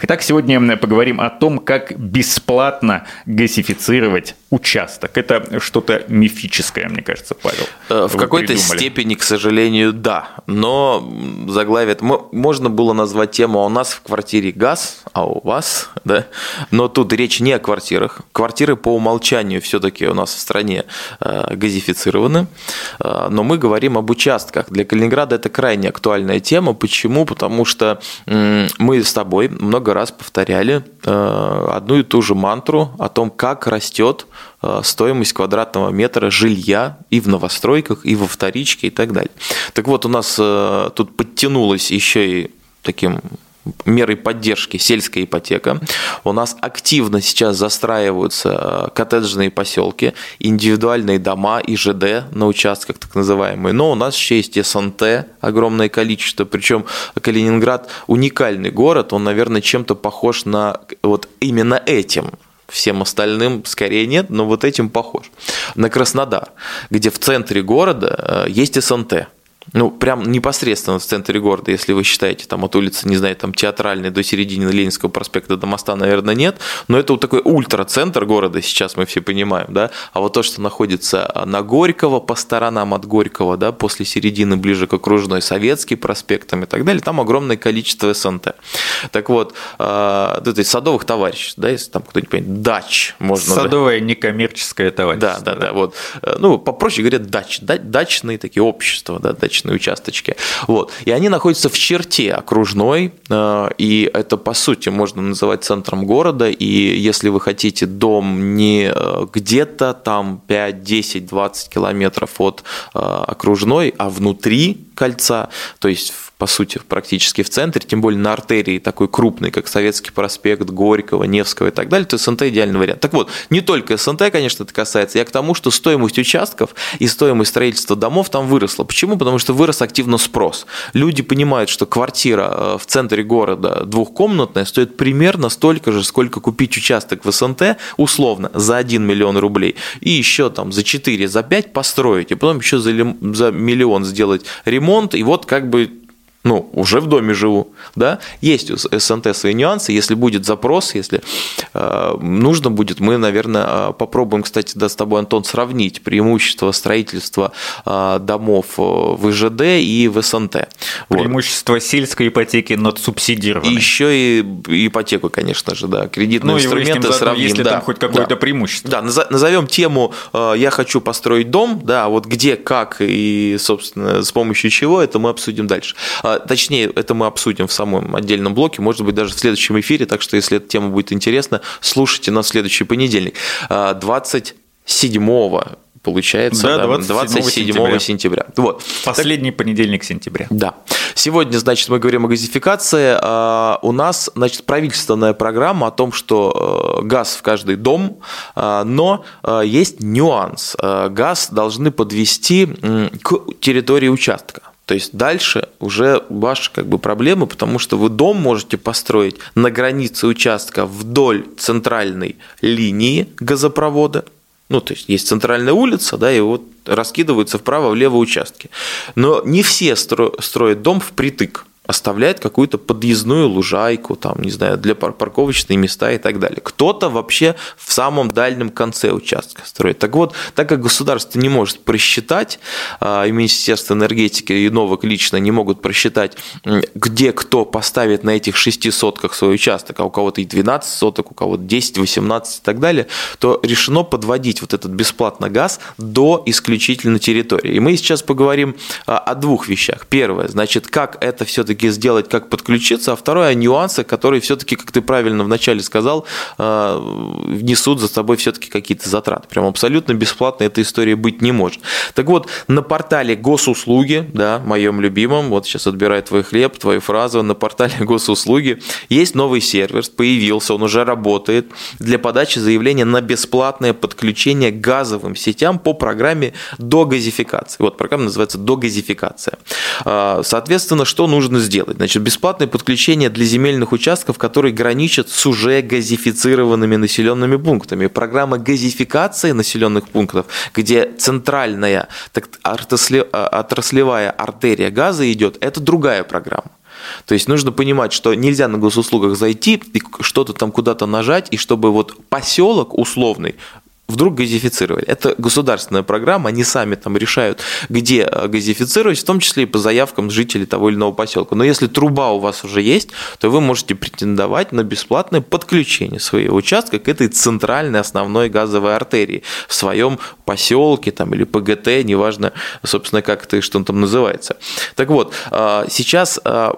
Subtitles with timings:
[0.00, 5.18] Итак, сегодня мы поговорим о том, как бесплатно газифицировать участок.
[5.18, 7.64] Это что-то мифическое, мне кажется, Павел.
[7.88, 10.28] Э, в какой-то степени, к сожалению, да.
[10.46, 11.02] Но
[11.48, 11.96] заглавие...
[12.00, 16.26] Можно было назвать тему «А у нас в квартире газ, а у вас...» да?
[16.70, 18.20] Но тут речь не о квартирах.
[18.30, 20.84] Квартиры по умолчанию все-таки у нас в стране
[21.18, 22.46] э, газифицированы.
[23.00, 24.70] Э, но мы говорим об участках.
[24.70, 26.72] Для Калининграда это крайне актуальная тема.
[26.72, 27.26] Почему?
[27.26, 32.90] Потому что мы с тобой много много раз повторяли э, одну и ту же мантру
[32.98, 34.26] о том, как растет
[34.62, 39.30] э, стоимость квадратного метра жилья и в новостройках, и во вторичке и так далее.
[39.72, 42.50] Так вот, у нас э, тут подтянулось еще и
[42.82, 43.20] таким
[43.84, 45.80] мерой поддержки сельская ипотека.
[46.24, 53.14] У нас активно сейчас застраиваются э, коттеджные поселки, индивидуальные дома и ЖД на участках так
[53.14, 53.72] называемые.
[53.72, 56.44] Но у нас еще есть СНТ огромное количество.
[56.44, 56.84] Причем
[57.20, 62.32] Калининград уникальный город, он, наверное, чем-то похож на вот именно этим
[62.68, 65.30] всем остальным скорее нет, но вот этим похож.
[65.74, 66.50] На Краснодар,
[66.90, 69.28] где в центре города э, есть СНТ
[69.72, 73.52] ну, прям непосредственно в центре города, если вы считаете, там от улицы, не знаю, там
[73.52, 76.56] театральной до середины Ленинского проспекта до моста, наверное, нет,
[76.88, 80.60] но это вот такой ультрацентр города сейчас мы все понимаем, да, а вот то, что
[80.60, 86.64] находится на Горького, по сторонам от Горького, да, после середины ближе к окружной, Советский проспектам
[86.64, 88.54] и так далее, там огромное количество СНТ.
[89.10, 93.54] Так вот, э, то есть садовых товарищей, да, если там кто-нибудь понимает, дач можно.
[93.54, 94.06] Садовое да?
[94.06, 95.40] некоммерческое товарищество.
[95.44, 99.32] Да, да, да, да, вот, э, ну, попроще говоря, дач, дач, дачные такие общества, да,
[99.32, 100.36] дач дачные участочки.
[100.66, 100.92] Вот.
[101.04, 106.48] И они находятся в черте окружной, э, и это, по сути, можно называть центром города,
[106.48, 112.62] и если вы хотите дом не э, где-то там 5, 10, 20 километров от
[112.94, 115.48] э, окружной, а внутри кольца,
[115.78, 120.12] то есть по сути, практически в центре, тем более на артерии такой крупной, как Советский
[120.12, 123.00] проспект, Горького, Невского и так далее, то СНТ идеальный вариант.
[123.00, 127.08] Так вот, не только СНТ, конечно, это касается, я к тому, что стоимость участков и
[127.08, 128.84] стоимость строительства домов там выросла.
[128.84, 129.18] Почему?
[129.18, 130.66] Потому что вырос активно спрос.
[130.92, 136.76] Люди понимают, что квартира э, в центре города двухкомнатная стоит примерно столько же, сколько купить
[136.76, 141.72] участок в СНТ, условно, за 1 миллион рублей, и еще там за 4, за 5
[141.72, 145.90] построить, и потом еще за, за миллион сделать ремонт, и вот как бы
[146.48, 151.22] ну, уже в доме живу, да, есть у СНТ свои нюансы, если будет запрос, если
[151.74, 157.52] э, нужно будет, мы, наверное, э, попробуем, кстати, да, с тобой, Антон, сравнить преимущество строительства
[157.84, 160.68] э, домов э, в ИЖД и в СНТ.
[161.08, 161.82] Преимущество вот.
[161.82, 163.74] сельской ипотеки над субсидированной.
[163.74, 167.42] И еще и ипотеку, конечно же, да, кредитные ну, инструменты сравним.
[167.42, 168.36] Если да, там хоть какое-то да.
[168.36, 168.90] преимущество.
[168.90, 174.70] Да, назовем тему «Я хочу построить дом», да, вот где, как и, собственно, с помощью
[174.70, 175.94] чего, это мы обсудим дальше.
[176.38, 180.06] А, точнее, это мы обсудим в самом отдельном блоке, может быть, даже в следующем эфире,
[180.06, 183.34] так что, если эта тема будет интересна, слушайте нас в следующий понедельник.
[183.68, 187.98] 27 а, получается, да, 27, 27 сентября.
[187.98, 188.46] сентября.
[188.56, 188.82] Вот.
[189.04, 190.46] Последний так, понедельник сентября.
[190.50, 190.74] Да.
[191.14, 193.16] Сегодня, значит, мы говорим о газификации.
[193.20, 198.20] А, у нас, значит, правительственная программа о том, что э, газ в каждый дом,
[198.54, 200.76] а, но э, есть нюанс.
[200.80, 202.66] Газ должны подвести
[203.22, 204.67] к территории участка.
[204.88, 209.70] То есть дальше уже ваши как бы проблемы, потому что вы дом можете построить на
[209.70, 214.24] границе участка вдоль центральной линии газопровода.
[214.70, 218.70] Ну, то есть есть центральная улица, да, и вот раскидываются вправо-влево участки.
[219.14, 225.12] Но не все строят дом впритык оставляет какую-то подъездную лужайку, там, не знаю, для пар
[225.12, 226.60] парковочные места и так далее.
[226.62, 229.98] Кто-то вообще в самом дальнем конце участка строит.
[229.98, 232.60] Так вот, так как государство не может просчитать,
[233.00, 236.36] а, и Министерство энергетики и Новок лично не могут просчитать,
[236.94, 241.30] где кто поставит на этих шести сотках свой участок, а у кого-то и 12 соток,
[241.30, 243.06] у кого-то 10, 18 и так далее,
[243.38, 247.76] то решено подводить вот этот бесплатный газ до исключительно территории.
[247.76, 248.76] И мы сейчас поговорим
[249.06, 250.06] а, о двух вещах.
[250.06, 254.90] Первое, значит, как это все-таки все-таки сделать, как подключиться, а второе, нюансы, которые все-таки, как
[254.90, 256.26] ты правильно вначале сказал,
[256.58, 256.98] э,
[257.46, 259.48] внесут за собой все-таки какие-то затраты.
[259.48, 261.80] Прям абсолютно бесплатно эта история быть не может.
[262.14, 267.42] Так вот, на портале госуслуги, да, моем любимом, вот сейчас отбирай твой хлеб, твою фразу,
[267.42, 271.66] на портале госуслуги есть новый сервер, появился, он уже работает
[271.98, 277.76] для подачи заявления на бесплатное подключение к газовым сетям по программе догазификации.
[277.82, 279.58] Вот программа называется догазификация.
[280.04, 281.96] Соответственно, что нужно сделать?
[281.96, 288.06] Значит, бесплатное подключение для земельных участков, которые граничат с уже газифицированными населенными пунктами.
[288.08, 296.70] Программа газификации населенных пунктов, где центральная так, отраслевая артерия газа идет, это другая программа.
[297.26, 301.56] То есть нужно понимать, что нельзя на госуслугах зайти и что-то там куда-то нажать, и
[301.56, 303.54] чтобы вот поселок условный
[304.08, 305.04] вдруг газифицировали.
[305.04, 307.60] Это государственная программа, они сами там решают,
[307.90, 311.54] где э, газифицировать, в том числе и по заявкам жителей того или иного поселка.
[311.54, 316.56] Но если труба у вас уже есть, то вы можете претендовать на бесплатное подключение своего
[316.56, 322.52] участка к этой центральной основной газовой артерии в своем поселке там, или ПГТ, неважно,
[322.82, 324.56] собственно, как это что он там называется.
[324.94, 326.70] Так вот, э, сейчас э,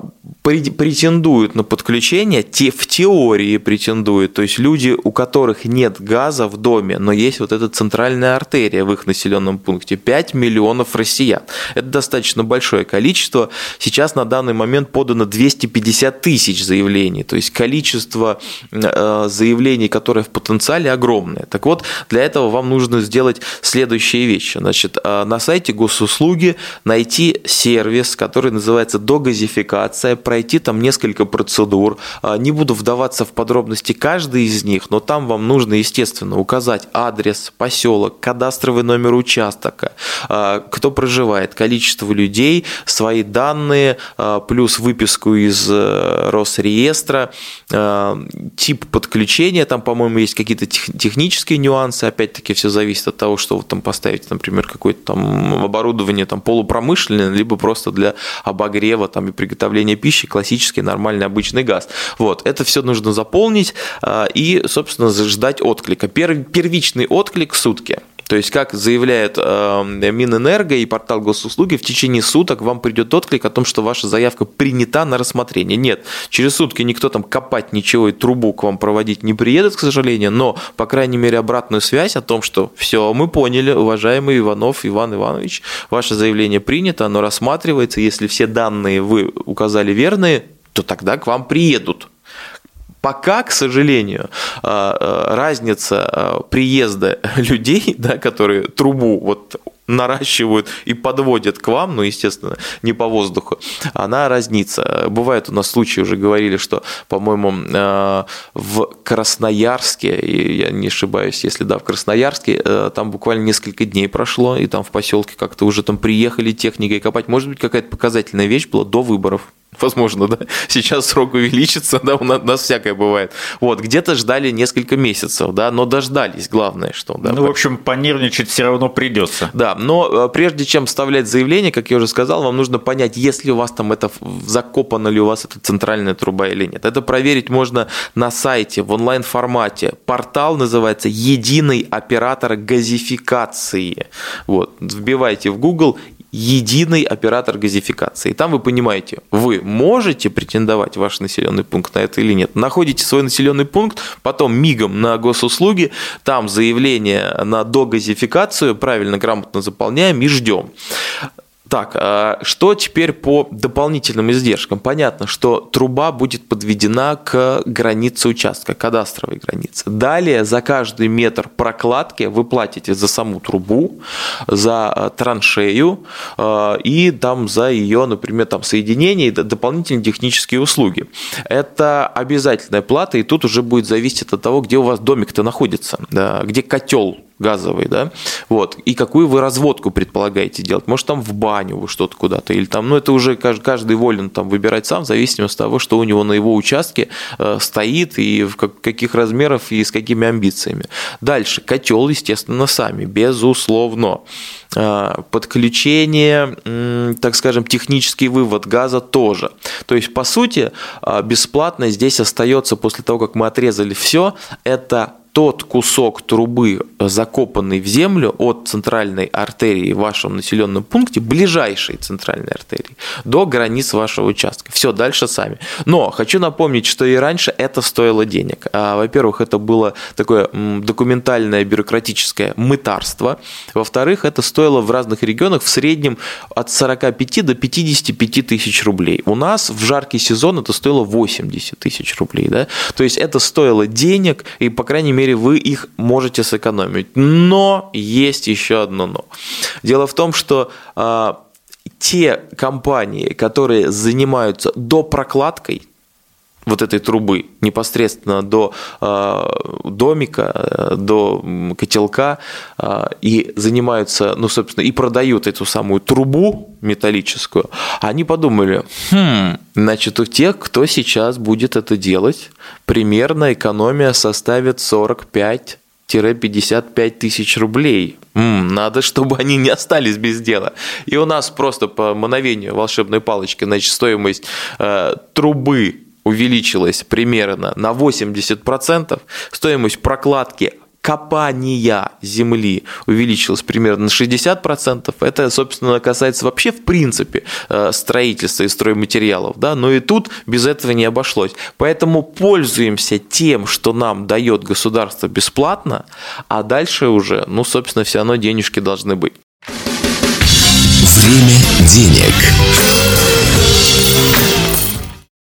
[0.43, 6.57] претендуют на подключение, те в теории претендуют, то есть люди, у которых нет газа в
[6.57, 9.97] доме, но есть вот эта центральная артерия в их населенном пункте.
[9.97, 11.43] 5 миллионов россиян.
[11.75, 13.51] Это достаточно большое количество.
[13.79, 17.23] Сейчас на данный момент подано 250 тысяч заявлений.
[17.23, 18.41] То есть количество
[18.73, 21.47] э, заявлений, которые в потенциале огромное.
[21.47, 24.59] Так вот, для этого вам нужно сделать следующие вещи.
[24.59, 31.99] Значит, э, на сайте госуслуги найти сервис, который называется догазификация, пройти там несколько процедур.
[32.23, 36.89] Э, не буду вдаваться в подробности каждой из них, но там вам нужно, естественно, указать
[36.93, 37.10] адрес,
[37.57, 39.93] поселок, кадастровый номер участка,
[40.29, 47.31] а, кто проживает, количество людей, свои данные, а, плюс выписку из э, Росреестра,
[47.73, 48.19] а,
[48.57, 53.65] тип подключения, там, по-моему, есть какие-то технические нюансы, опять-таки все зависит от того, что вы
[53.65, 58.15] там поставите, например, какое-то там оборудование там полупромышленное, либо просто для
[58.45, 61.89] обогрева там и приготовления пищи, классический нормальный обычный газ.
[62.19, 63.75] Вот, это все нужно заполнить
[64.35, 66.09] и, собственно, ждать отклика.
[66.09, 67.99] Первичный единичный отклик сутки.
[68.29, 69.83] То есть, как заявляет э,
[70.13, 74.45] Минэнерго и портал госуслуги, в течение суток вам придет отклик о том, что ваша заявка
[74.45, 75.77] принята на рассмотрение.
[75.77, 79.81] Нет, через сутки никто там копать ничего и трубу к вам проводить не приедет, к
[79.81, 84.87] сожалению, но, по крайней мере, обратную связь о том, что все, мы поняли, уважаемый Иванов
[84.87, 91.17] Иван Иванович, ваше заявление принято, оно рассматривается, если все данные вы указали верные, то тогда
[91.17, 92.09] к вам приедут.
[93.01, 94.29] Пока, к сожалению,
[94.63, 99.57] э, э, разница э, приезда людей, да, которые трубу вот
[99.87, 103.59] наращивают и подводят к вам, ну, естественно, не по воздуху,
[103.93, 105.07] она разнится.
[105.09, 107.53] Бывает у нас случаи, уже говорили, что, по-моему,
[108.55, 112.63] в Красноярске, я не ошибаюсь, если да, в Красноярске,
[112.95, 117.27] там буквально несколько дней прошло, и там в поселке как-то уже там приехали техникой копать.
[117.27, 120.39] Может быть, какая-то показательная вещь была до выборов возможно, да,
[120.69, 123.33] сейчас срок увеличится, да, у нас, у нас всякое бывает.
[123.61, 127.15] Вот, где-то ждали несколько месяцев, да, но дождались, главное, что.
[127.19, 129.51] Да, ну, в общем, понервничать все равно придется.
[129.53, 133.45] Да, но э, прежде чем вставлять заявление, как я уже сказал, вам нужно понять, есть
[133.45, 134.11] ли у вас там это,
[134.47, 136.85] закопана ли у вас эта центральная труба или нет.
[136.85, 139.95] Это проверить можно на сайте, в онлайн-формате.
[140.07, 144.07] Портал называется «Единый оператор газификации».
[144.47, 145.99] Вот, вбивайте в Google
[146.33, 148.31] единый оператор газификации.
[148.31, 152.55] И там вы понимаете, вы можете претендовать ваш населенный пункт на это или нет.
[152.55, 155.91] Находите свой населенный пункт, потом мигом на госуслуги,
[156.23, 160.71] там заявление на догазификацию, правильно, грамотно заполняем и ждем.
[161.71, 164.81] Так, а что теперь по дополнительным издержкам?
[164.81, 169.85] Понятно, что труба будет подведена к границе участка, кадастровой границе.
[169.87, 174.01] Далее за каждый метр прокладки вы платите за саму трубу,
[174.49, 176.05] за э, траншею
[176.37, 181.07] э, и там за ее, например, там соединение и дополнительные технические услуги.
[181.45, 186.01] Это обязательная плата, и тут уже будет зависеть от того, где у вас домик-то находится,
[186.11, 188.13] где котел газовый, да,
[188.49, 192.67] вот, и какую вы разводку предполагаете делать, может там в баню вы что-то куда-то, или
[192.67, 196.05] там, ну это уже каждый волен там выбирать сам, в зависимости от того, что у
[196.05, 200.85] него на его участке э, стоит и в каких размеров и с какими амбициями.
[201.21, 204.21] Дальше, котел, естественно, сами, безусловно.
[204.77, 209.51] Э, подключение, так скажем, технический вывод газа тоже.
[209.87, 210.71] То есть, по сути,
[211.03, 217.09] э, бесплатно здесь остается после того, как мы отрезали все, это тот кусок трубы, э,
[217.09, 223.93] закопанный в землю от центральной артерии в вашем населенном пункте, ближайшей центральной артерии, до границ
[223.93, 224.73] вашего участка.
[224.73, 225.59] Все, дальше сами.
[225.85, 228.67] Но хочу напомнить, что и раньше это стоило денег.
[228.73, 233.39] А, во-первых, это было такое документальное бюрократическое мытарство.
[233.75, 236.19] Во-вторых, это стоило в разных регионах в среднем
[236.55, 239.23] от 45 до 55 тысяч рублей.
[239.27, 242.49] У нас в жаркий сезон это стоило 80 тысяч рублей.
[242.49, 242.67] Да?
[242.97, 247.17] То есть это стоило денег, и, по крайней мере, мере, вы их можете сэкономить.
[247.17, 249.25] Но есть еще одно но.
[249.83, 251.45] Дело в том, что а,
[251.99, 255.83] те компании, которые занимаются допрокладкой,
[256.67, 259.43] вот этой трубы непосредственно до э,
[259.85, 261.45] домика, до
[261.77, 262.39] котелка
[262.79, 270.21] э, и занимаются, ну, собственно, и продают эту самую трубу металлическую, они подумали, хм, значит,
[270.21, 272.51] у тех, кто сейчас будет это делать,
[272.85, 275.79] примерно экономия составит 45
[276.19, 278.19] 55 тысяч рублей.
[278.35, 280.73] М-м, надо, чтобы они не остались без дела.
[281.07, 284.43] И у нас просто по мановению волшебной палочки, значит, стоимость
[284.81, 289.21] э, трубы увеличилась примерно на 80%,
[289.51, 295.15] стоимость прокладки копания земли увеличилась примерно на 60%.
[295.21, 299.59] Это, собственно, касается вообще в принципе э, строительства и стройматериалов.
[299.59, 299.75] Да?
[299.75, 301.53] Но и тут без этого не обошлось.
[301.79, 306.05] Поэтому пользуемся тем, что нам дает государство бесплатно,
[306.49, 309.33] а дальше уже, ну, собственно, все равно денежки должны быть.
[311.03, 311.59] Время
[311.89, 312.35] денег.